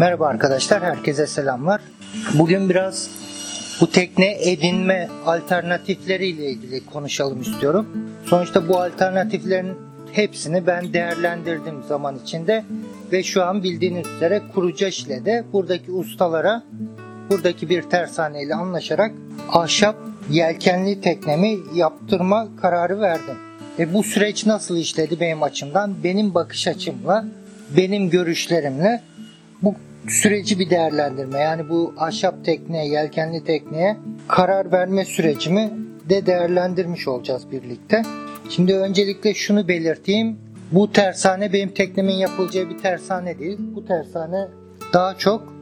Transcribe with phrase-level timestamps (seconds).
[0.00, 1.80] Merhaba arkadaşlar, herkese selamlar.
[2.34, 3.10] Bugün biraz
[3.80, 7.88] bu tekne edinme alternatifleriyle ilgili konuşalım istiyorum.
[8.24, 9.72] Sonuçta bu alternatiflerin
[10.12, 12.64] hepsini ben değerlendirdim zaman içinde
[13.12, 16.62] ve şu an bildiğiniz üzere Kurucaş ile de buradaki ustalara
[17.30, 19.12] buradaki bir tersaneyle anlaşarak
[19.48, 19.96] ahşap
[20.30, 23.36] yelkenli teknemi yaptırma kararı verdim.
[23.78, 25.94] Ve bu süreç nasıl işledi benim açımdan?
[26.04, 27.24] Benim bakış açımla,
[27.76, 29.09] benim görüşlerimle
[30.08, 31.38] süreci bir değerlendirme.
[31.38, 33.96] Yani bu ahşap tekneye, yelkenli tekneye
[34.28, 35.70] karar verme sürecimi
[36.08, 38.02] de değerlendirmiş olacağız birlikte.
[38.48, 40.38] Şimdi öncelikle şunu belirteyim.
[40.72, 43.58] Bu tersane benim teknemin yapılacağı bir tersane değil.
[43.60, 44.48] Bu tersane
[44.92, 45.54] daha çok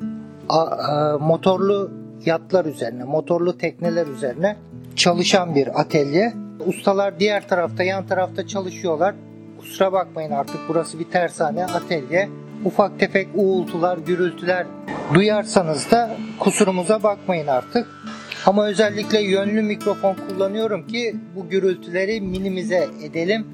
[1.20, 1.91] motorlu
[2.27, 4.56] yatlar üzerine, motorlu tekneler üzerine
[4.97, 6.33] çalışan bir atölye.
[6.66, 9.14] Ustalar diğer tarafta, yan tarafta çalışıyorlar.
[9.59, 12.28] Kusura bakmayın artık burası bir tersane, atölye.
[12.65, 14.67] Ufak tefek uğultular, gürültüler
[15.15, 17.87] duyarsanız da kusurumuza bakmayın artık.
[18.47, 23.47] Ama özellikle yönlü mikrofon kullanıyorum ki bu gürültüleri minimize edelim.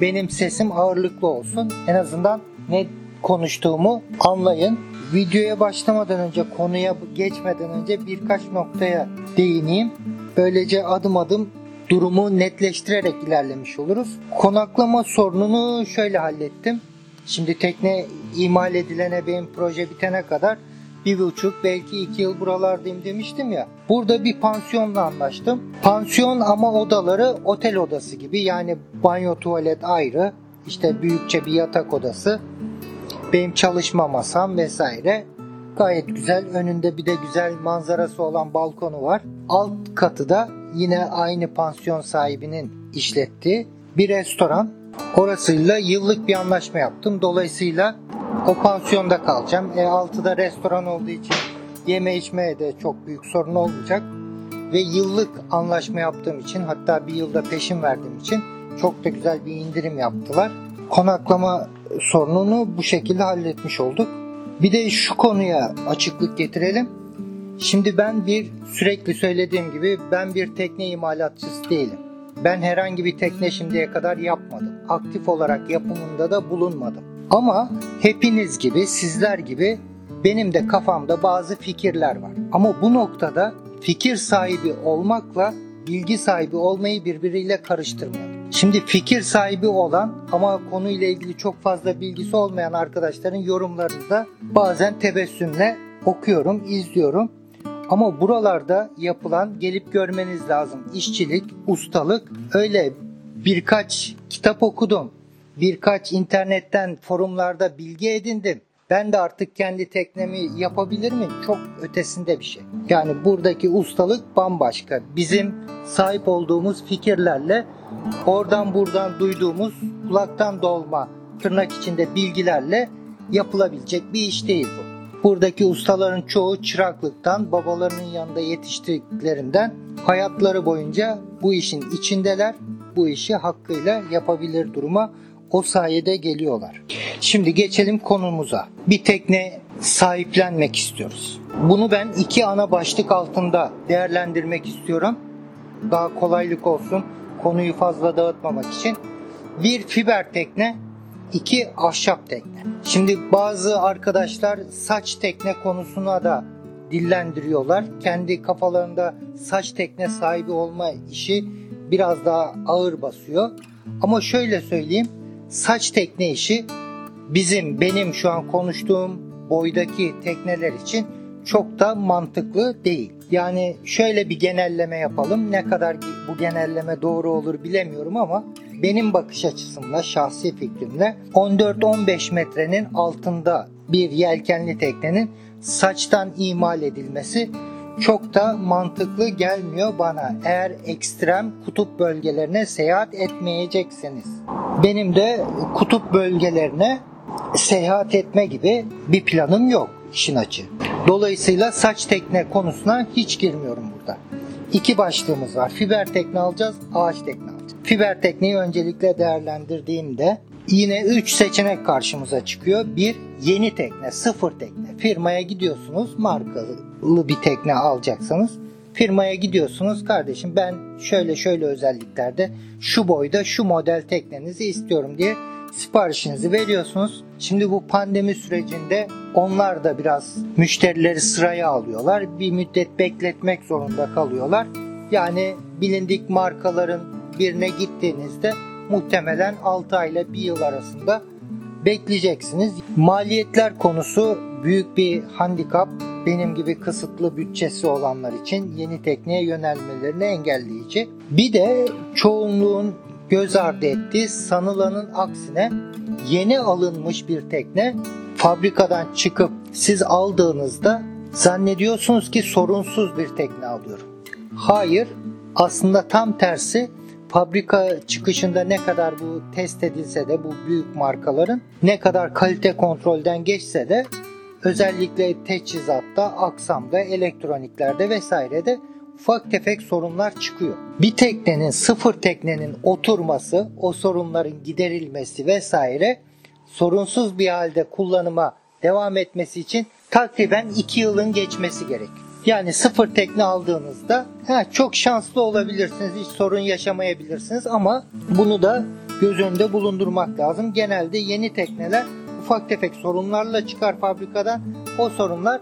[0.00, 1.72] Benim sesim ağırlıklı olsun.
[1.86, 2.86] En azından ne
[3.22, 4.78] konuştuğumu anlayın.
[5.14, 9.92] Videoya başlamadan önce, konuya geçmeden önce birkaç noktaya değineyim.
[10.36, 11.50] Böylece adım adım
[11.88, 14.08] durumu netleştirerek ilerlemiş oluruz.
[14.38, 16.80] Konaklama sorununu şöyle hallettim.
[17.26, 18.04] Şimdi tekne
[18.36, 20.58] imal edilene benim proje bitene kadar
[21.06, 23.68] bir buçuk belki iki yıl buralardayım demiştim ya.
[23.88, 25.62] Burada bir pansiyonla anlaştım.
[25.82, 30.32] Pansiyon ama odaları otel odası gibi yani banyo tuvalet ayrı.
[30.66, 32.40] işte büyükçe bir yatak odası.
[33.32, 35.24] Benim çalışma masam vesaire.
[35.78, 36.46] Gayet güzel.
[36.46, 39.22] Önünde bir de güzel manzarası olan balkonu var.
[39.48, 44.70] Alt katı da yine aynı pansiyon sahibinin işlettiği bir restoran.
[45.16, 47.22] Orasıyla yıllık bir anlaşma yaptım.
[47.22, 47.96] Dolayısıyla
[48.46, 49.70] o pansiyonda kalacağım.
[49.76, 51.34] E altıda restoran olduğu için
[51.86, 54.02] yeme içmeye de çok büyük sorun olmayacak.
[54.72, 58.42] Ve yıllık anlaşma yaptığım için hatta bir yılda peşin verdiğim için
[58.80, 60.52] çok da güzel bir indirim yaptılar.
[60.90, 61.68] Konaklama
[62.00, 64.08] sorununu bu şekilde halletmiş olduk.
[64.62, 66.88] Bir de şu konuya açıklık getirelim.
[67.58, 71.98] Şimdi ben bir sürekli söylediğim gibi ben bir tekne imalatçısı değilim.
[72.44, 74.72] Ben herhangi bir tekne şimdiye kadar yapmadım.
[74.88, 77.04] Aktif olarak yapımında da bulunmadım.
[77.30, 77.70] Ama
[78.02, 79.78] hepiniz gibi, sizler gibi
[80.24, 82.30] benim de kafamda bazı fikirler var.
[82.52, 85.54] Ama bu noktada fikir sahibi olmakla
[85.86, 88.52] bilgi sahibi olmayı birbiriyle karıştırmayalım.
[88.52, 94.98] Şimdi fikir sahibi olan ama konuyla ilgili çok fazla bilgisi olmayan arkadaşların yorumlarını da bazen
[94.98, 97.30] tebessümle okuyorum, izliyorum.
[97.90, 102.32] Ama buralarda yapılan gelip görmeniz lazım işçilik, ustalık.
[102.54, 102.92] Öyle
[103.36, 105.10] birkaç kitap okudum.
[105.56, 108.60] Birkaç internetten forumlarda bilgi edindim.
[108.90, 111.32] Ben de artık kendi teknemi yapabilir miyim?
[111.46, 112.62] Çok ötesinde bir şey.
[112.88, 115.00] Yani buradaki ustalık bambaşka.
[115.16, 115.54] Bizim
[115.84, 117.64] sahip olduğumuz fikirlerle
[118.26, 119.74] oradan buradan duyduğumuz
[120.08, 121.08] kulaktan dolma
[121.42, 122.90] tırnak içinde bilgilerle
[123.30, 124.95] yapılabilecek bir iş değil bu.
[125.26, 132.54] Buradaki ustaların çoğu çıraklıktan, babalarının yanında yetiştiklerinden hayatları boyunca bu işin içindeler.
[132.96, 135.12] Bu işi hakkıyla yapabilir duruma
[135.50, 136.82] o sayede geliyorlar.
[137.20, 138.68] Şimdi geçelim konumuza.
[138.86, 141.40] Bir tekne sahiplenmek istiyoruz.
[141.62, 145.18] Bunu ben iki ana başlık altında değerlendirmek istiyorum.
[145.90, 147.04] Daha kolaylık olsun.
[147.42, 148.96] Konuyu fazla dağıtmamak için.
[149.62, 150.76] Bir fiber tekne,
[151.32, 152.62] iki ahşap tekne.
[152.84, 156.44] Şimdi bazı arkadaşlar saç tekne konusuna da
[156.90, 157.84] dillendiriyorlar.
[158.00, 161.44] Kendi kafalarında saç tekne sahibi olma işi
[161.90, 163.50] biraz daha ağır basıyor.
[164.02, 165.08] Ama şöyle söyleyeyim.
[165.48, 166.64] Saç tekne işi
[167.28, 169.20] bizim benim şu an konuştuğum
[169.50, 171.06] boydaki tekneler için
[171.44, 173.12] çok da mantıklı değil.
[173.30, 175.52] Yani şöyle bir genelleme yapalım.
[175.52, 175.96] Ne kadar
[176.28, 178.44] bu genelleme doğru olur bilemiyorum ama
[178.82, 187.50] benim bakış açısımla, şahsi fikrimle 14-15 metrenin altında bir yelkenli teknenin saçtan imal edilmesi
[188.00, 190.34] çok da mantıklı gelmiyor bana.
[190.44, 194.26] Eğer ekstrem kutup bölgelerine seyahat etmeyecekseniz.
[194.82, 195.40] Benim de
[195.74, 196.98] kutup bölgelerine
[197.54, 200.66] seyahat etme gibi bir planım yok işin açığı.
[201.06, 204.18] Dolayısıyla saç tekne konusuna hiç girmiyorum burada.
[204.72, 205.68] İki başlığımız var.
[205.68, 207.55] Fiber tekne alacağız, ağaç tekne.
[207.86, 210.38] Fiber tekneyi öncelikle değerlendirdiğimde
[210.68, 212.84] yine 3 seçenek karşımıza çıkıyor.
[212.96, 214.96] Bir yeni tekne, sıfır tekne.
[214.98, 218.50] Firmaya gidiyorsunuz, markalı bir tekne alacaksanız
[218.94, 220.04] firmaya gidiyorsunuz.
[220.04, 222.50] Kardeşim ben şöyle şöyle özelliklerde
[222.80, 225.34] şu boyda şu model teknenizi istiyorum diye
[225.72, 227.24] siparişinizi veriyorsunuz.
[227.38, 232.38] Şimdi bu pandemi sürecinde onlar da biraz müşterileri sıraya alıyorlar.
[232.38, 234.66] Bir müddet bekletmek zorunda kalıyorlar.
[235.10, 237.00] Yani bilindik markaların
[237.38, 238.52] birine gittiğinizde
[238.90, 241.22] muhtemelen 6 ay ile 1 yıl arasında
[241.84, 242.72] bekleyeceksiniz.
[242.96, 245.88] Maliyetler konusu büyük bir handikap.
[246.26, 251.08] Benim gibi kısıtlı bütçesi olanlar için yeni tekneye yönelmelerini engelleyici.
[251.30, 252.94] Bir de çoğunluğun
[253.28, 255.72] göz ardı ettiği sanılanın aksine
[256.28, 257.96] yeni alınmış bir tekne
[258.36, 261.02] fabrikadan çıkıp siz aldığınızda
[261.32, 264.06] zannediyorsunuz ki sorunsuz bir tekne alıyorum.
[264.54, 265.08] Hayır,
[265.54, 266.90] aslında tam tersi
[267.28, 273.44] fabrika çıkışında ne kadar bu test edilse de bu büyük markaların ne kadar kalite kontrolden
[273.44, 274.06] geçse de
[274.64, 278.78] özellikle teçhizatta, aksamda, elektroniklerde vesairede
[279.14, 280.76] ufak tefek sorunlar çıkıyor.
[281.00, 286.20] Bir teknenin, sıfır teknenin oturması, o sorunların giderilmesi vesaire
[286.66, 292.25] sorunsuz bir halde kullanıma devam etmesi için takriben 2 yılın geçmesi gerek.
[292.46, 298.84] Yani sıfır tekne aldığınızda he, çok şanslı olabilirsiniz, hiç sorun yaşamayabilirsiniz ama bunu da
[299.20, 300.72] göz önünde bulundurmak lazım.
[300.72, 302.04] Genelde yeni tekneler
[302.42, 304.60] ufak tefek sorunlarla çıkar fabrikadan.
[304.98, 305.60] O sorunlar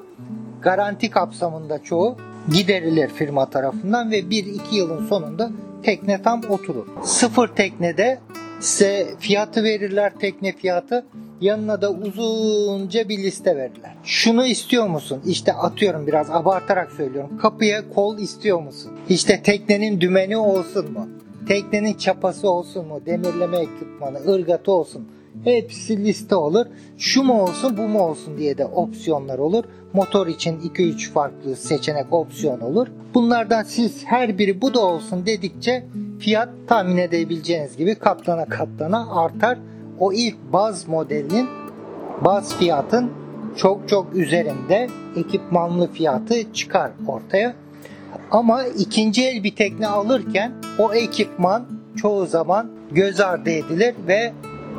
[0.63, 2.17] garanti kapsamında çoğu
[2.53, 5.51] giderilir firma tarafından ve 1-2 yılın sonunda
[5.83, 6.87] tekne tam oturur.
[7.03, 8.19] Sıfır teknede
[8.65, 11.07] size fiyatı verirler tekne fiyatı
[11.41, 13.95] yanına da uzunca bir liste verirler.
[14.05, 15.23] Şunu istiyor musun?
[15.27, 17.39] İşte atıyorum biraz abartarak söylüyorum.
[17.39, 18.93] Kapıya kol istiyor musun?
[19.09, 21.09] İşte teknenin dümeni olsun mu?
[21.49, 23.01] Teknenin çapası olsun mu?
[23.07, 25.09] Demirleme ekipmanı, ırgatı olsun.
[25.45, 26.67] Hepsi liste olur.
[26.99, 29.65] Şu mu olsun bu mu olsun diye de opsiyonlar olur.
[29.93, 32.87] Motor için 2-3 farklı seçenek opsiyon olur.
[33.15, 35.85] Bunlardan siz her biri bu da olsun dedikçe
[36.19, 39.59] fiyat tahmin edebileceğiniz gibi katlana katlana artar.
[39.99, 41.49] O ilk baz modelinin
[42.21, 43.13] baz fiyatın
[43.57, 47.55] çok çok üzerinde ekipmanlı fiyatı çıkar ortaya.
[48.31, 51.67] Ama ikinci el bir tekne alırken o ekipman
[51.97, 54.33] çoğu zaman göz ardı edilir ve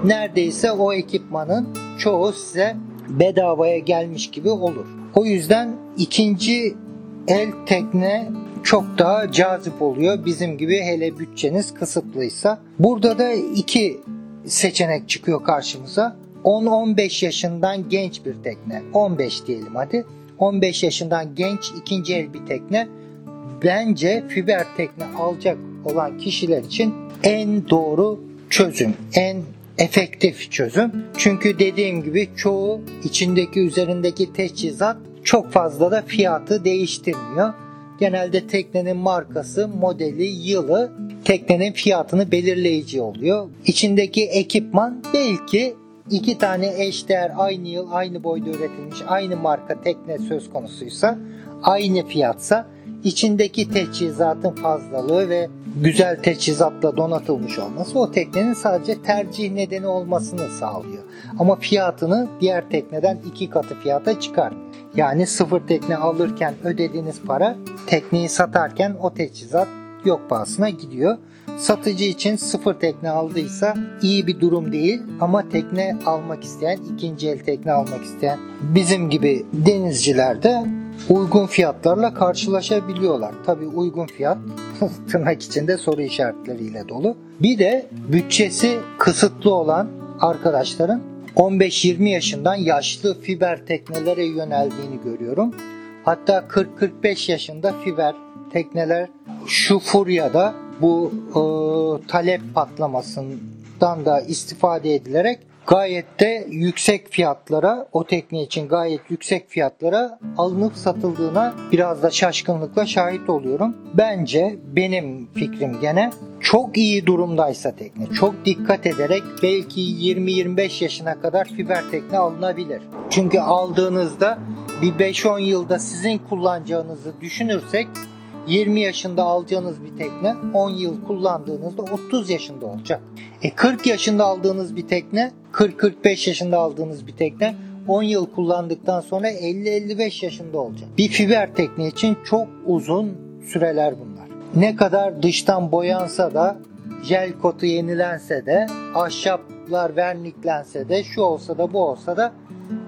[0.07, 1.67] neredeyse o ekipmanın
[1.97, 2.75] çoğu size
[3.09, 4.85] bedavaya gelmiş gibi olur.
[5.15, 6.75] O yüzden ikinci
[7.27, 8.31] el tekne
[8.63, 10.25] çok daha cazip oluyor.
[10.25, 12.59] Bizim gibi hele bütçeniz kısıtlıysa.
[12.79, 13.99] Burada da iki
[14.45, 16.15] seçenek çıkıyor karşımıza.
[16.43, 18.81] 10-15 yaşından genç bir tekne.
[18.93, 20.05] 15 diyelim hadi.
[20.39, 22.87] 15 yaşından genç ikinci el bir tekne.
[23.63, 26.93] Bence fiber tekne alacak olan kişiler için
[27.23, 28.19] en doğru
[28.49, 29.37] çözüm, en
[29.77, 30.91] efektif çözüm.
[31.17, 37.53] Çünkü dediğim gibi çoğu içindeki üzerindeki teçhizat çok fazla da fiyatı değiştirmiyor.
[37.99, 40.91] Genelde teknenin markası, modeli, yılı
[41.25, 43.49] teknenin fiyatını belirleyici oluyor.
[43.65, 45.75] İçindeki ekipman belki
[46.11, 51.17] iki tane eşdeğer aynı yıl aynı boyda üretilmiş aynı marka tekne söz konusuysa
[51.63, 52.67] aynı fiyatsa
[53.03, 61.03] içindeki teçhizatın fazlalığı ve güzel teçhizatla donatılmış olması o teknenin sadece tercih nedeni olmasını sağlıyor.
[61.39, 64.65] Ama fiyatını diğer tekneden iki katı fiyata çıkarmıyor.
[64.95, 67.55] Yani sıfır tekne alırken ödediğiniz para
[67.87, 69.67] tekneyi satarken o teçhizat
[70.05, 71.17] yok pahasına gidiyor.
[71.57, 77.39] Satıcı için sıfır tekne aldıysa iyi bir durum değil ama tekne almak isteyen, ikinci el
[77.39, 80.65] tekne almak isteyen bizim gibi denizciler de
[81.09, 83.33] uygun fiyatlarla karşılaşabiliyorlar.
[83.45, 84.37] Tabii uygun fiyat
[85.11, 87.17] tırnak içinde soru işaretleriyle dolu.
[87.39, 89.87] Bir de bütçesi kısıtlı olan
[90.21, 91.01] arkadaşların
[91.35, 95.55] 15-20 yaşından yaşlı fiber teknelere yöneldiğini görüyorum.
[96.03, 98.15] Hatta 40-45 yaşında fiber
[98.53, 99.09] tekneler
[99.47, 101.41] şu furyada bu e,
[102.07, 110.19] talep patlamasından da istifade edilerek gayet de yüksek fiyatlara o tekne için gayet yüksek fiyatlara
[110.37, 113.77] alınıp satıldığına biraz da şaşkınlıkla şahit oluyorum.
[113.93, 121.45] Bence benim fikrim gene çok iyi durumdaysa tekne çok dikkat ederek belki 20-25 yaşına kadar
[121.45, 122.81] fiber tekne alınabilir.
[123.09, 124.39] Çünkü aldığınızda
[124.81, 127.87] bir 5-10 yılda sizin kullanacağınızı düşünürsek
[128.47, 133.01] 20 yaşında alacağınız bir tekne 10 yıl kullandığınızda 30 yaşında olacak.
[133.41, 137.55] E 40 yaşında aldığınız bir tekne 40-45 yaşında aldığınız bir tekne
[137.87, 140.89] 10 yıl kullandıktan sonra 50-55 yaşında olacak.
[140.97, 144.25] Bir fiber tekne için çok uzun süreler bunlar.
[144.55, 146.57] Ne kadar dıştan boyansa da
[147.03, 152.31] jel kotu yenilense de ahşaplar verniklense de şu olsa da bu olsa da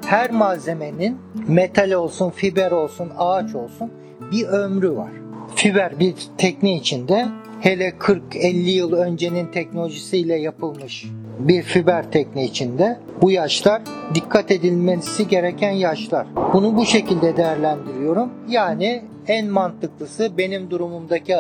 [0.06, 3.92] her malzemenin metal olsun, fiber olsun, ağaç olsun
[4.32, 5.27] bir ömrü var
[5.58, 7.28] fiber bir tekne içinde
[7.60, 11.06] hele 40-50 yıl öncenin teknolojisiyle yapılmış
[11.40, 13.00] bir fiber tekne içinde.
[13.22, 13.82] Bu yaşlar
[14.14, 16.28] dikkat edilmesi gereken yaşlar.
[16.54, 18.30] Bunu bu şekilde değerlendiriyorum.
[18.50, 21.36] Yani en mantıklısı benim durumumdaki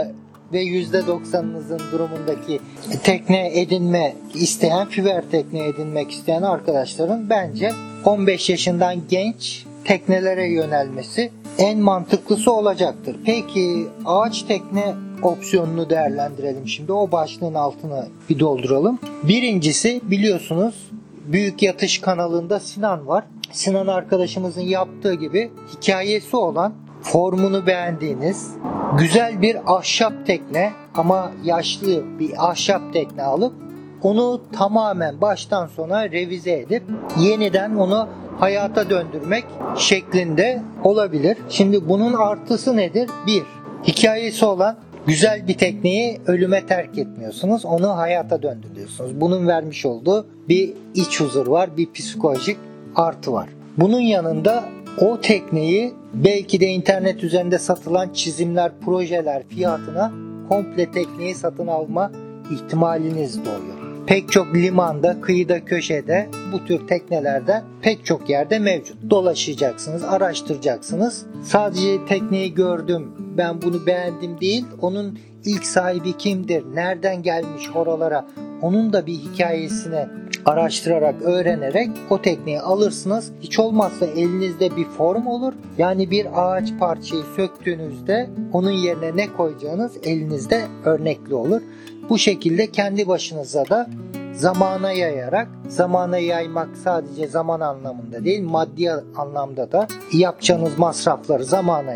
[0.53, 2.59] ve %90'ınızın durumundaki
[3.03, 7.71] tekne edinme isteyen, fiber tekne edinmek isteyen arkadaşların bence
[8.05, 13.15] 15 yaşından genç teknelere yönelmesi en mantıklısı olacaktır.
[13.25, 16.91] Peki ağaç tekne opsiyonunu değerlendirelim şimdi.
[16.91, 18.99] O başlığın altına bir dolduralım.
[19.23, 20.91] Birincisi biliyorsunuz
[21.25, 23.23] Büyük Yatış kanalında Sinan var.
[23.51, 28.51] Sinan arkadaşımızın yaptığı gibi hikayesi olan formunu beğendiğiniz
[28.97, 33.53] güzel bir ahşap tekne ama yaşlı bir ahşap tekne alıp
[34.01, 36.83] onu tamamen baştan sona revize edip
[37.19, 38.07] yeniden onu
[38.39, 39.45] hayata döndürmek
[39.77, 41.37] şeklinde olabilir.
[41.49, 43.09] Şimdi bunun artısı nedir?
[43.27, 43.43] Bir,
[43.87, 44.77] hikayesi olan
[45.07, 47.65] güzel bir tekneyi ölüme terk etmiyorsunuz.
[47.65, 49.21] Onu hayata döndürüyorsunuz.
[49.21, 52.57] Bunun vermiş olduğu bir iç huzur var, bir psikolojik
[52.95, 53.49] artı var.
[53.77, 54.63] Bunun yanında
[55.01, 60.11] o tekneyi belki de internet üzerinde satılan çizimler, projeler fiyatına
[60.49, 62.11] komple tekneyi satın alma
[62.51, 63.76] ihtimaliniz doğuyor.
[64.07, 69.09] Pek çok limanda, kıyıda, köşede bu tür teknelerde pek çok yerde mevcut.
[69.09, 71.25] Dolaşacaksınız, araştıracaksınız.
[71.43, 78.25] Sadece tekneyi gördüm, ben bunu beğendim değil, onun ilk sahibi kimdir, nereden gelmiş oralara,
[78.61, 80.07] onun da bir hikayesine
[80.45, 83.31] araştırarak, öğrenerek o tekneyi alırsınız.
[83.41, 85.53] Hiç olmazsa elinizde bir form olur.
[85.77, 91.61] Yani bir ağaç parçayı söktüğünüzde onun yerine ne koyacağınız elinizde örnekli olur.
[92.09, 93.89] Bu şekilde kendi başınıza da
[94.33, 101.93] zamana yayarak, zamana yaymak sadece zaman anlamında değil, maddi anlamda da yapacağınız masrafları zamana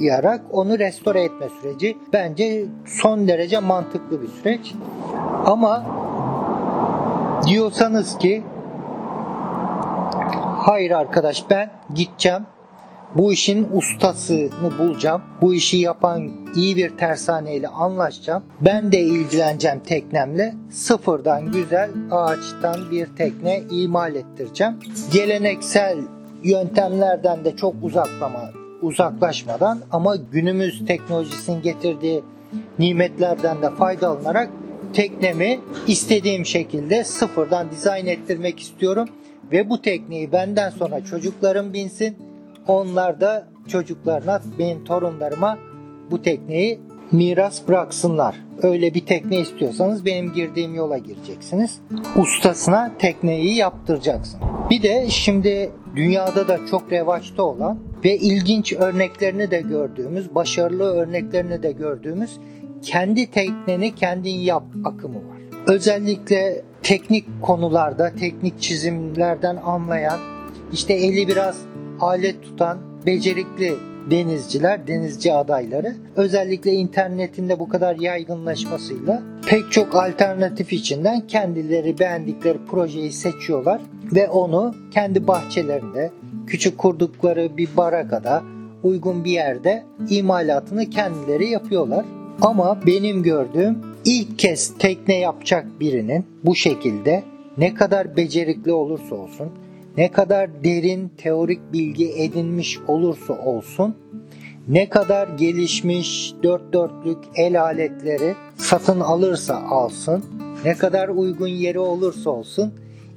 [0.00, 4.74] yayarak onu restore etme süreci bence son derece mantıklı bir süreç.
[5.46, 5.86] Ama
[7.46, 8.42] diyorsanız ki
[10.56, 12.42] hayır arkadaş ben gideceğim
[13.14, 15.22] bu işin ustasını bulacağım.
[15.40, 18.42] Bu işi yapan iyi bir tersaneyle anlaşacağım.
[18.60, 20.54] Ben de ilgileneceğim teknemle.
[20.70, 24.74] Sıfırdan güzel ağaçtan bir tekne imal ettireceğim.
[25.12, 25.98] Geleneksel
[26.42, 28.50] yöntemlerden de çok uzaklama,
[28.82, 32.22] uzaklaşmadan ama günümüz teknolojisinin getirdiği
[32.78, 34.50] nimetlerden de faydalanarak
[34.92, 39.08] teknemi istediğim şekilde sıfırdan dizayn ettirmek istiyorum
[39.52, 42.16] ve bu tekneyi benden sonra çocuklarım binsin
[42.68, 45.58] onlar da çocuklarına, benim torunlarıma
[46.10, 46.80] bu tekneyi
[47.12, 48.36] miras bıraksınlar.
[48.62, 51.80] Öyle bir tekne istiyorsanız benim girdiğim yola gireceksiniz.
[52.16, 54.40] Ustasına tekneyi yaptıracaksın.
[54.70, 61.62] Bir de şimdi dünyada da çok revaçta olan ve ilginç örneklerini de gördüğümüz, başarılı örneklerini
[61.62, 62.38] de gördüğümüz
[62.82, 65.38] kendi tekneni kendin yap akımı var.
[65.66, 70.18] Özellikle teknik konularda, teknik çizimlerden anlayan,
[70.72, 71.58] işte eli biraz
[72.00, 73.74] alet tutan becerikli
[74.10, 83.12] denizciler, denizci adayları özellikle internetinde bu kadar yaygınlaşmasıyla pek çok alternatif içinden kendileri beğendikleri projeyi
[83.12, 83.80] seçiyorlar
[84.14, 86.10] ve onu kendi bahçelerinde,
[86.46, 88.42] küçük kurdukları bir barakada,
[88.82, 92.04] uygun bir yerde imalatını kendileri yapıyorlar.
[92.40, 97.22] Ama benim gördüğüm ilk kez tekne yapacak birinin bu şekilde
[97.58, 99.48] ne kadar becerikli olursa olsun
[99.98, 103.96] ne kadar derin teorik bilgi edinmiş olursa olsun,
[104.68, 110.24] ne kadar gelişmiş dört dörtlük el aletleri satın alırsa alsın,
[110.64, 112.74] ne kadar uygun yeri olursa olsun,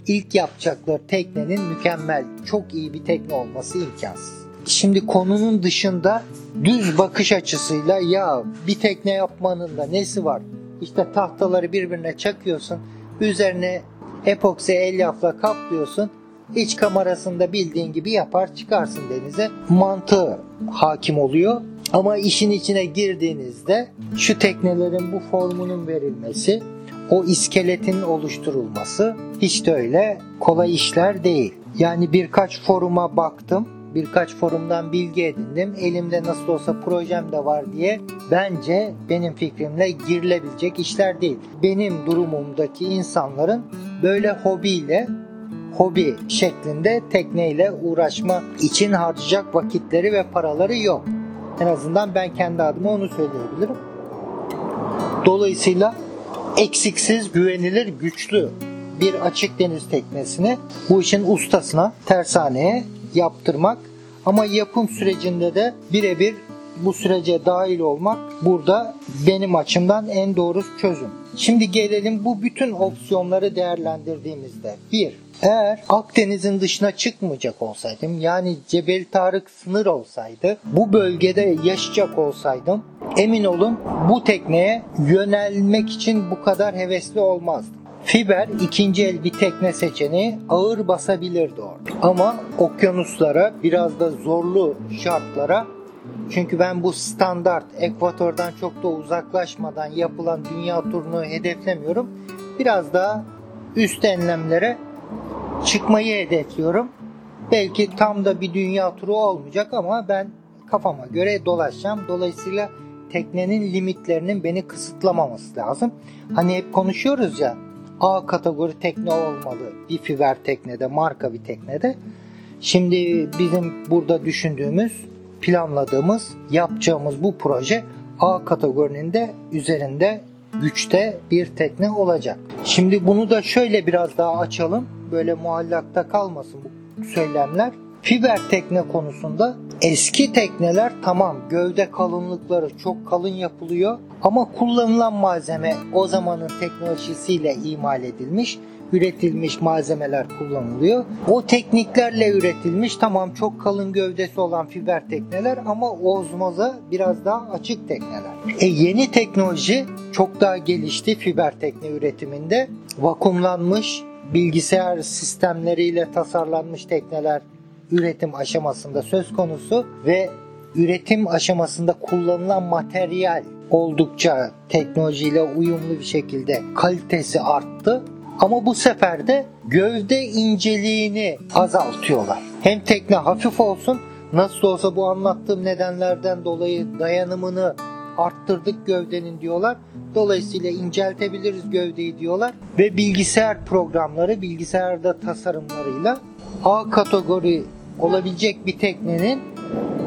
[0.07, 4.45] ilk yapacakları teknenin mükemmel, çok iyi bir tekne olması imkansız.
[4.65, 6.23] Şimdi konunun dışında
[6.63, 10.41] düz bakış açısıyla ya bir tekne yapmanın da nesi var?
[10.81, 12.79] İşte tahtaları birbirine çakıyorsun,
[13.19, 13.81] üzerine
[14.25, 16.11] epoksi elyafla kaplıyorsun,
[16.55, 19.49] iç kamerasında bildiğin gibi yapar çıkarsın denize.
[19.69, 20.39] Mantığı
[20.71, 21.61] hakim oluyor.
[21.93, 26.63] Ama işin içine girdiğinizde şu teknelerin bu formunun verilmesi,
[27.09, 31.53] o iskeletin oluşturulması hiç de öyle kolay işler değil.
[31.77, 35.75] Yani birkaç foruma baktım, birkaç forumdan bilgi edindim.
[35.79, 41.37] Elimde nasıl olsa projem de var diye bence benim fikrimle girilebilecek işler değil.
[41.63, 43.61] Benim durumumdaki insanların
[44.03, 45.07] böyle hobiyle
[45.77, 51.05] hobi şeklinde tekneyle uğraşma için harcayacak vakitleri ve paraları yok.
[51.59, 53.75] En azından ben kendi adıma onu söyleyebilirim.
[55.25, 55.95] Dolayısıyla
[56.57, 58.49] eksiksiz, güvenilir, güçlü
[59.01, 60.57] bir açık deniz teknesini
[60.89, 63.77] bu işin ustasına, tersaneye yaptırmak
[64.25, 66.35] ama yapım sürecinde de birebir
[66.77, 68.95] bu sürece dahil olmak burada
[69.27, 71.20] benim açımdan en doğru çözüm.
[71.35, 74.75] Şimdi gelelim bu bütün opsiyonları değerlendirdiğimizde.
[74.91, 82.83] Bir, eğer Akdeniz'in dışına çıkmayacak olsaydım yani Cebel Tarık sınır olsaydı bu bölgede yaşayacak olsaydım
[83.17, 87.81] emin olun bu tekneye yönelmek için bu kadar hevesli olmazdım.
[88.03, 92.07] Fiber ikinci el bir tekne seçeneği ağır basabilirdi orada.
[92.07, 95.67] Ama okyanuslara biraz da zorlu şartlara
[96.33, 102.09] çünkü ben bu standart ekvatordan çok da uzaklaşmadan yapılan dünya turunu hedeflemiyorum.
[102.59, 103.25] Biraz daha
[103.75, 104.77] üst enlemlere
[105.65, 106.89] çıkmayı hedefliyorum.
[107.51, 110.27] Belki tam da bir dünya turu olmayacak ama ben
[110.67, 111.99] kafama göre dolaşacağım.
[112.07, 112.69] Dolayısıyla
[113.11, 115.91] teknenin limitlerinin beni kısıtlamaması lazım.
[116.35, 117.57] Hani hep konuşuyoruz ya
[117.99, 121.95] A kategori tekne olmalı bir fiber teknede, marka bir teknede.
[122.61, 125.05] Şimdi bizim burada düşündüğümüz,
[125.41, 127.83] planladığımız, yapacağımız bu proje
[128.19, 130.21] A kategorinin de üzerinde
[130.61, 132.39] güçte bir tekne olacak.
[132.63, 134.87] Şimdi bunu da şöyle biraz daha açalım.
[135.11, 136.59] Böyle muallakta kalmasın
[136.97, 137.71] bu söylemler.
[138.01, 146.07] Fiber tekne konusunda eski tekneler tamam gövde kalınlıkları çok kalın yapılıyor ama kullanılan malzeme o
[146.07, 148.59] zamanın teknolojisiyle imal edilmiş
[148.93, 151.05] üretilmiş malzemeler kullanılıyor.
[151.27, 157.87] O tekniklerle üretilmiş tamam çok kalın gövdesi olan fiber tekneler ama ozmoza biraz daha açık
[157.87, 158.31] tekneler.
[158.59, 162.69] E yeni teknoloji çok daha gelişti fiber tekne üretiminde.
[162.99, 164.03] Vakumlanmış
[164.33, 167.41] bilgisayar sistemleriyle tasarlanmış tekneler
[167.91, 170.29] üretim aşamasında söz konusu ve
[170.75, 178.03] üretim aşamasında kullanılan materyal oldukça teknolojiyle uyumlu bir şekilde kalitesi arttı.
[178.39, 182.39] Ama bu sefer de gövde inceliğini azaltıyorlar.
[182.61, 183.99] Hem tekne hafif olsun
[184.33, 187.75] nasıl olsa bu anlattığım nedenlerden dolayı dayanımını
[188.17, 189.77] arttırdık gövdenin diyorlar.
[190.15, 192.53] Dolayısıyla inceltebiliriz gövdeyi diyorlar.
[192.79, 196.17] Ve bilgisayar programları, bilgisayarda tasarımlarıyla
[196.65, 197.63] A kategori
[198.01, 199.39] olabilecek bir teknenin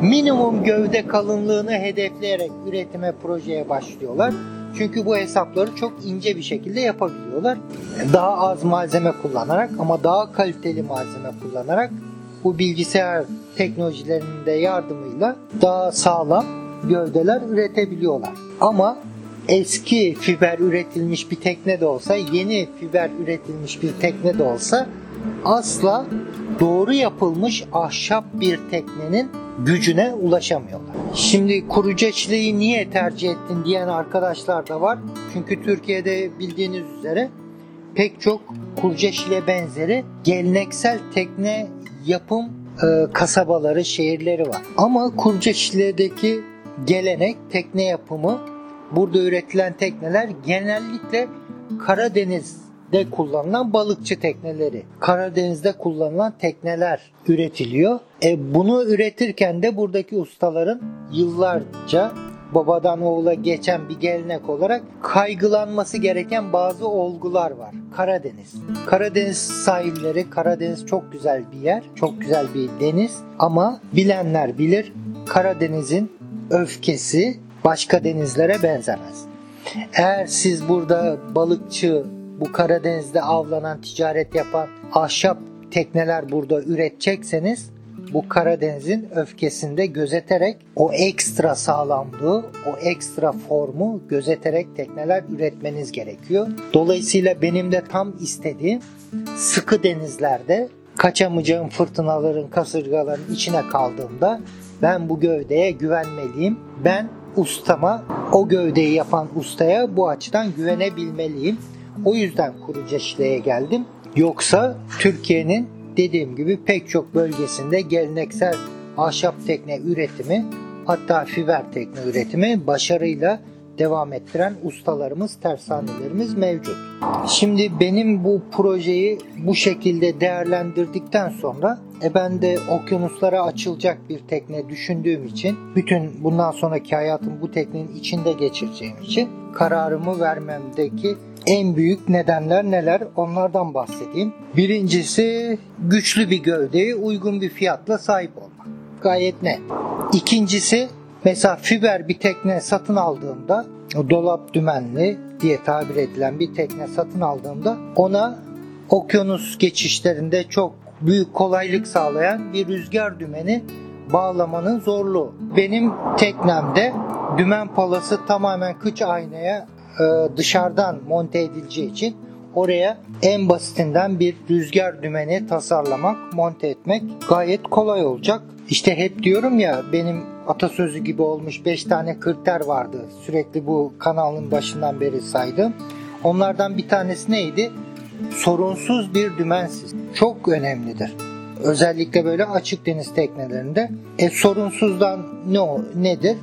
[0.03, 4.35] minimum gövde kalınlığını hedefleyerek üretime projeye başlıyorlar.
[4.79, 7.59] Çünkü bu hesapları çok ince bir şekilde yapabiliyorlar.
[8.13, 11.91] Daha az malzeme kullanarak ama daha kaliteli malzeme kullanarak
[12.45, 13.25] bu bilgisayar
[13.57, 16.45] teknolojilerinin de yardımıyla daha sağlam
[16.89, 18.33] gövdeler üretebiliyorlar.
[18.61, 18.99] Ama
[19.49, 24.87] eski fiber üretilmiş bir tekne de olsa, yeni fiber üretilmiş bir tekne de olsa
[25.45, 26.07] asla
[26.61, 30.95] doğru yapılmış ahşap bir teknenin gücüne ulaşamıyorlar.
[31.15, 34.99] Şimdi kuruceçliği niye tercih ettin diyen arkadaşlar da var.
[35.33, 37.31] Çünkü Türkiye'de bildiğiniz üzere
[37.95, 38.41] pek çok
[38.81, 41.67] kurceşle benzeri geleneksel tekne
[42.07, 42.45] yapım
[42.83, 44.63] e, kasabaları, şehirleri var.
[44.77, 46.41] Ama Kurceşle'deki
[46.85, 48.39] gelenek tekne yapımı
[48.93, 51.29] burada üretilen tekneler genellikle
[52.95, 54.83] Karadeniz'de kullanılan balıkçı tekneleri.
[55.01, 58.01] Karadeniz'de kullanılan tekneler üretiliyor.
[58.23, 60.81] E, bunu üretirken de buradaki ustaların
[61.13, 62.13] yıllarca
[62.55, 67.75] babadan oğula geçen bir gelenek olarak kaygılanması gereken bazı olgular var.
[67.97, 68.55] Karadeniz.
[68.87, 74.93] Karadeniz sahilleri, Karadeniz çok güzel bir yer, çok güzel bir deniz ama bilenler bilir
[75.27, 76.13] Karadeniz'in
[76.51, 79.25] öfkesi başka denizlere benzemez.
[79.93, 82.05] Eğer siz burada balıkçı,
[82.41, 85.39] bu Karadeniz'de avlanan, ticaret yapan ahşap
[85.71, 87.71] tekneler burada üretecekseniz
[88.13, 96.49] bu Karadeniz'in öfkesinde gözeterek o ekstra sağlamlığı, o ekstra formu gözeterek tekneler üretmeniz gerekiyor.
[96.73, 98.81] Dolayısıyla benim de tam istediğim
[99.37, 104.41] sıkı denizlerde kaçamayacağım fırtınaların, kasırgaların içine kaldığımda
[104.83, 106.59] ben bu gövdeye güvenmeliyim.
[106.85, 111.59] Ben ustama, o gövdeyi yapan ustaya bu açıdan güvenebilmeliyim.
[112.05, 113.85] O yüzden Kuruceşle'ye geldim.
[114.17, 118.55] Yoksa Türkiye'nin dediğim gibi pek çok bölgesinde geleneksel
[118.97, 120.45] ahşap tekne üretimi
[120.85, 123.41] hatta fiber tekne üretimi başarıyla
[123.79, 126.77] devam ettiren ustalarımız, tersanelerimiz mevcut.
[127.29, 134.69] Şimdi benim bu projeyi bu şekilde değerlendirdikten sonra e ben de okyanuslara açılacak bir tekne
[134.69, 142.09] düşündüğüm için bütün bundan sonraki hayatımı bu teknenin içinde geçireceğim için kararımı vermemdeki en büyük
[142.09, 144.33] nedenler neler onlardan bahsedeyim.
[144.57, 148.67] Birincisi güçlü bir gövdeye uygun bir fiyatla sahip olmak.
[149.03, 149.61] Gayet net.
[150.13, 150.89] İkincisi
[151.25, 153.67] mesela fiber bir tekne satın aldığımda
[154.11, 158.39] dolap dümenli diye tabir edilen bir tekne satın aldığımda ona
[158.91, 163.65] okyanus geçişlerinde çok büyük kolaylık sağlayan bir rüzgar dümeni
[164.13, 165.35] bağlamanın zorluğu.
[165.57, 166.93] Benim teknemde
[167.39, 169.67] dümen palası tamamen kıç aynaya
[170.01, 172.17] e, dışarıdan monte edileceği için
[172.55, 178.43] oraya en basitinden bir rüzgar dümeni tasarlamak, monte etmek gayet kolay olacak.
[178.69, 183.05] İşte hep diyorum ya benim atasözü gibi olmuş 5 tane kriter vardı.
[183.27, 185.73] Sürekli bu kanalın başından beri saydım.
[186.25, 187.73] Onlardan bir tanesi neydi?
[188.31, 189.95] Sorunsuz bir dümensiz.
[190.15, 191.15] Çok önemlidir.
[191.63, 193.91] Özellikle böyle açık deniz teknelerinde.
[194.19, 196.37] E sorunsuzdan ne o, nedir?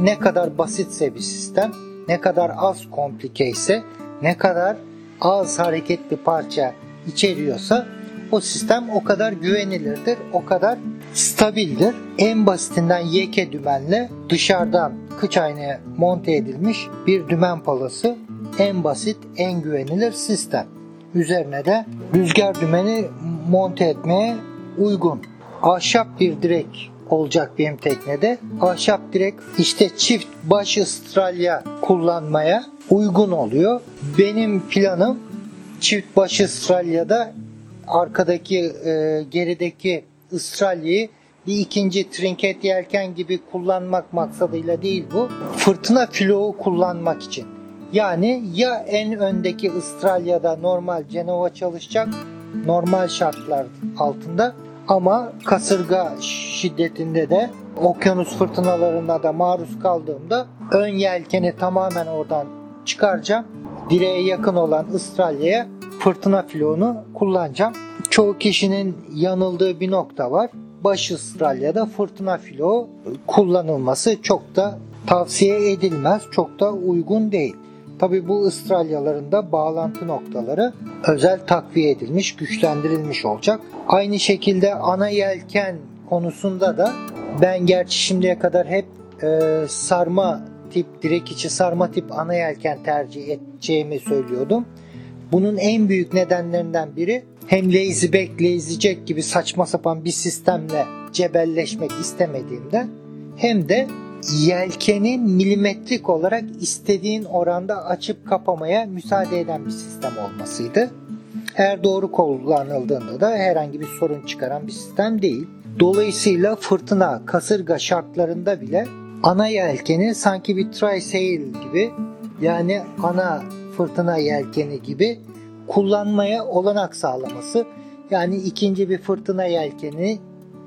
[0.00, 1.72] Ne kadar basitse bir sistem,
[2.08, 3.82] ne kadar az komplike ise,
[4.22, 4.76] ne kadar
[5.20, 6.74] az hareketli parça
[7.06, 7.86] içeriyorsa
[8.32, 10.78] o sistem o kadar güvenilirdir, o kadar
[11.14, 11.94] stabildir.
[12.18, 18.16] En basitinden yeke dümenle dışarıdan kıç aynaya monte edilmiş bir dümen palası
[18.58, 20.66] en basit, en güvenilir sistem.
[21.14, 23.04] Üzerine de rüzgar dümeni
[23.50, 24.36] monte etmeye
[24.78, 25.22] uygun.
[25.62, 28.38] Ahşap bir direk olacak benim teknede.
[28.60, 33.80] Ahşap direk işte çift baş ıstralya kullanmaya uygun oluyor.
[34.18, 35.18] Benim planım
[35.80, 37.32] çift baş ıstralyada
[37.86, 41.08] arkadaki e, gerideki ıstralyayı
[41.46, 45.28] bir ikinci trinket yelken gibi kullanmak maksadıyla değil bu.
[45.56, 47.46] Fırtına floğu kullanmak için.
[47.92, 52.08] Yani ya en öndeki ıstralyada normal Cenova çalışacak
[52.66, 53.66] normal şartlar
[53.98, 54.54] altında
[54.88, 62.46] ama kasırga şiddetinde de okyanus fırtınalarına da maruz kaldığımda ön yelkeni tamamen oradan
[62.84, 63.46] çıkaracağım.
[63.90, 65.66] Direğe yakın olan ıstralyaya
[66.00, 67.72] fırtına floğunu kullanacağım.
[68.18, 70.50] Çoğu kişinin yanıldığı bir nokta var.
[70.84, 72.88] Baş ıstralyada fırtına floğu
[73.26, 76.22] kullanılması çok da tavsiye edilmez.
[76.30, 77.56] Çok da uygun değil.
[77.98, 80.72] Tabi bu ıstralyaların da bağlantı noktaları
[81.08, 83.60] özel takviye edilmiş, güçlendirilmiş olacak.
[83.88, 85.76] Aynı şekilde ana yelken
[86.08, 86.92] konusunda da
[87.42, 88.86] ben gerçi şimdiye kadar hep
[89.22, 94.64] e, sarma tip, direk içi sarma tip ana yelken tercih edeceğimi söylüyordum.
[95.32, 100.86] Bunun en büyük nedenlerinden biri hem lazy back, lazy jack gibi saçma sapan bir sistemle
[101.12, 102.88] cebelleşmek istemediğimden
[103.36, 103.86] hem de
[104.38, 110.90] yelkeni milimetrik olarak istediğin oranda açıp kapamaya müsaade eden bir sistem olmasıydı.
[111.56, 115.46] Eğer doğru kullanıldığında da herhangi bir sorun çıkaran bir sistem değil.
[115.80, 118.86] Dolayısıyla fırtına, kasırga şartlarında bile
[119.22, 121.90] ana yelkeni sanki bir trisail gibi
[122.42, 123.42] yani ana
[123.76, 125.18] fırtına yelkeni gibi
[125.68, 127.66] kullanmaya olanak sağlaması.
[128.10, 130.18] Yani ikinci bir fırtına yelkeni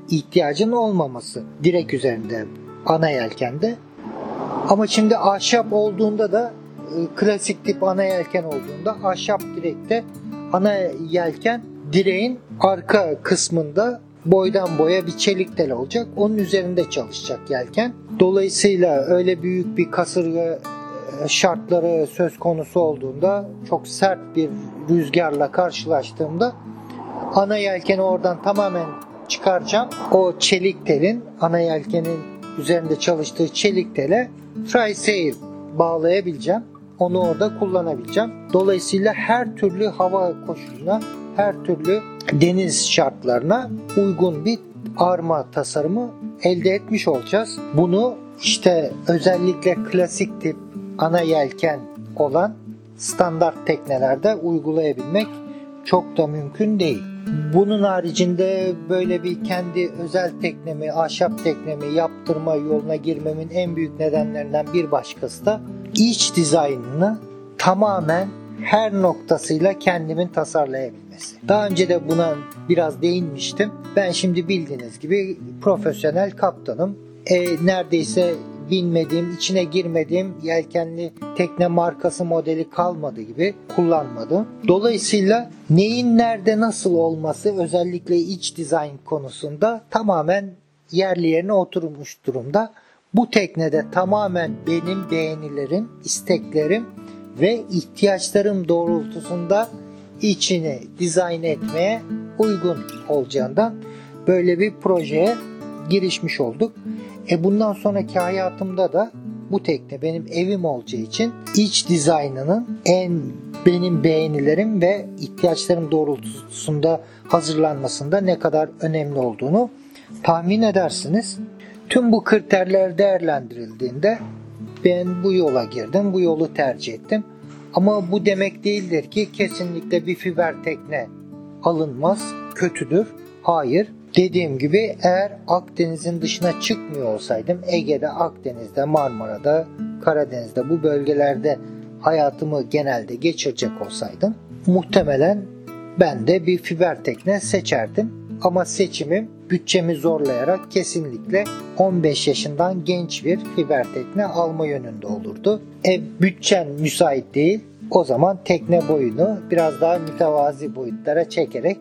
[0.10, 2.46] ihtiyacın olmaması direk üzerinde
[2.86, 3.76] ana yelkende.
[4.70, 6.54] Ama şimdi ahşap olduğunda da
[6.96, 10.04] e, klasik tip ana yelken olduğunda ahşap direkte
[10.54, 10.74] ana
[11.10, 11.62] yelken
[11.94, 16.08] direğin arka kısmında boydan boya bir çelik tel olacak.
[16.16, 17.94] Onun üzerinde çalışacak yelken.
[18.20, 20.60] Dolayısıyla öyle büyük bir kasırga
[21.28, 24.50] şartları söz konusu olduğunda çok sert bir
[24.89, 26.54] rüzgarla karşılaştığımda
[27.36, 28.86] ana yelkeni oradan tamamen
[29.28, 29.89] çıkaracağım.
[30.12, 32.19] O çelik telin ana yelkenin
[32.58, 34.30] üzerinde çalıştığı çelik tele
[34.71, 35.36] trysail
[35.80, 36.63] bağlayabileceğim.
[37.00, 38.32] Onu orada kullanabileceğim.
[38.54, 41.00] Dolayısıyla her türlü hava koşuluna,
[41.36, 42.02] her türlü
[42.34, 44.60] deniz şartlarına uygun bir
[44.97, 46.12] arma tasarımı
[46.43, 47.60] elde etmiş olacağız.
[47.74, 50.56] Bunu işte özellikle klasik tip
[51.02, 51.80] ana yelken
[52.16, 52.54] olan
[52.98, 55.28] standart teknelerde uygulayabilmek
[55.86, 57.04] çok da mümkün değil.
[57.54, 64.66] Bunun haricinde böyle bir kendi özel teknemi, ahşap teknemi yaptırma yoluna girmemin en büyük nedenlerinden
[64.74, 65.62] bir başkası da
[65.94, 67.20] iç dizaynını
[67.58, 68.28] tamamen
[68.64, 71.36] her noktasıyla kendimin tasarlayabilmesi.
[71.48, 72.36] Daha önce de buna
[72.70, 73.72] biraz değinmiştim.
[73.96, 76.98] Ben şimdi bildiğiniz gibi profesyonel kaptanım.
[77.26, 78.36] E, neredeyse
[78.69, 84.47] binmediğim, içine girmediğim yelkenli tekne markası modeli kalmadı gibi kullanmadım.
[84.67, 90.52] Dolayısıyla neyin nerede nasıl olması özellikle iç dizayn konusunda tamamen
[90.91, 92.74] yerli yerine oturmuş durumda.
[93.13, 96.86] Bu teknede tamamen benim beğenilerim, isteklerim
[97.39, 99.69] ve ihtiyaçlarım doğrultusunda
[100.21, 102.02] içini dizayn etmeye
[102.39, 102.78] uygun
[103.10, 103.76] olacağından
[104.28, 105.36] böyle bir projeye
[105.89, 106.74] girişmiş olduk.
[107.32, 109.12] E bundan sonraki hayatımda da
[109.52, 113.22] bu tekne benim evim olacağı için iç dizaynının en
[113.65, 119.70] benim beğenilerim ve ihtiyaçlarım doğrultusunda hazırlanmasında ne kadar önemli olduğunu
[120.24, 121.39] tahmin edersiniz.
[121.89, 124.20] Tüm bu kriterler değerlendirildiğinde
[124.86, 127.24] ben bu yola girdim, bu yolu tercih ettim.
[127.74, 131.08] Ama bu demek değildir ki kesinlikle bir fiber tekne
[131.63, 133.08] alınmaz, kötüdür.
[133.44, 139.67] Hayır, Dediğim gibi eğer Akdeniz'in dışına çıkmıyor olsaydım Ege'de, Akdeniz'de, Marmara'da,
[140.02, 141.58] Karadeniz'de bu bölgelerde
[142.02, 144.36] hayatımı genelde geçirecek olsaydım
[144.67, 145.41] muhtemelen
[146.00, 148.21] ben de bir fiber tekne seçerdim.
[148.43, 151.43] Ama seçimim bütçemi zorlayarak kesinlikle
[151.78, 155.62] 15 yaşından genç bir fiber tekne alma yönünde olurdu.
[155.86, 157.60] E bütçen müsait değil.
[157.91, 161.78] O zaman tekne boyunu biraz daha mütevazi boyutlara çekerek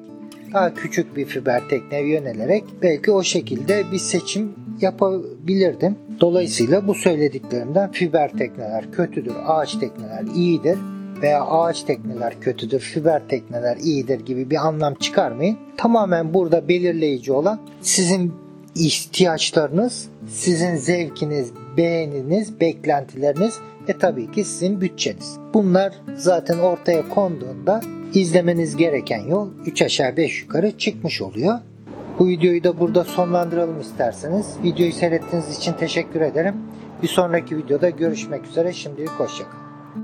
[0.52, 5.96] daha küçük bir fiber tekneye yönelerek belki o şekilde bir seçim yapabilirdim.
[6.20, 10.78] Dolayısıyla bu söylediklerimden fiber tekneler kötüdür, ağaç tekneler iyidir
[11.22, 15.58] veya ağaç tekneler kötüdür, fiber tekneler iyidir gibi bir anlam çıkarmayın.
[15.76, 18.32] Tamamen burada belirleyici olan sizin
[18.74, 23.58] ihtiyaçlarınız, sizin zevkiniz, beğeniniz, beklentileriniz
[23.88, 25.36] ve tabii ki sizin bütçeniz.
[25.54, 27.80] Bunlar zaten ortaya konduğunda
[28.18, 31.58] izlemeniz gereken yol 3 aşağı 5 yukarı çıkmış oluyor.
[32.18, 34.46] Bu videoyu da burada sonlandıralım isterseniz.
[34.64, 36.54] Videoyu seyrettiğiniz için teşekkür ederim.
[37.02, 38.72] Bir sonraki videoda görüşmek üzere.
[38.72, 39.69] Şimdilik hoşçakalın.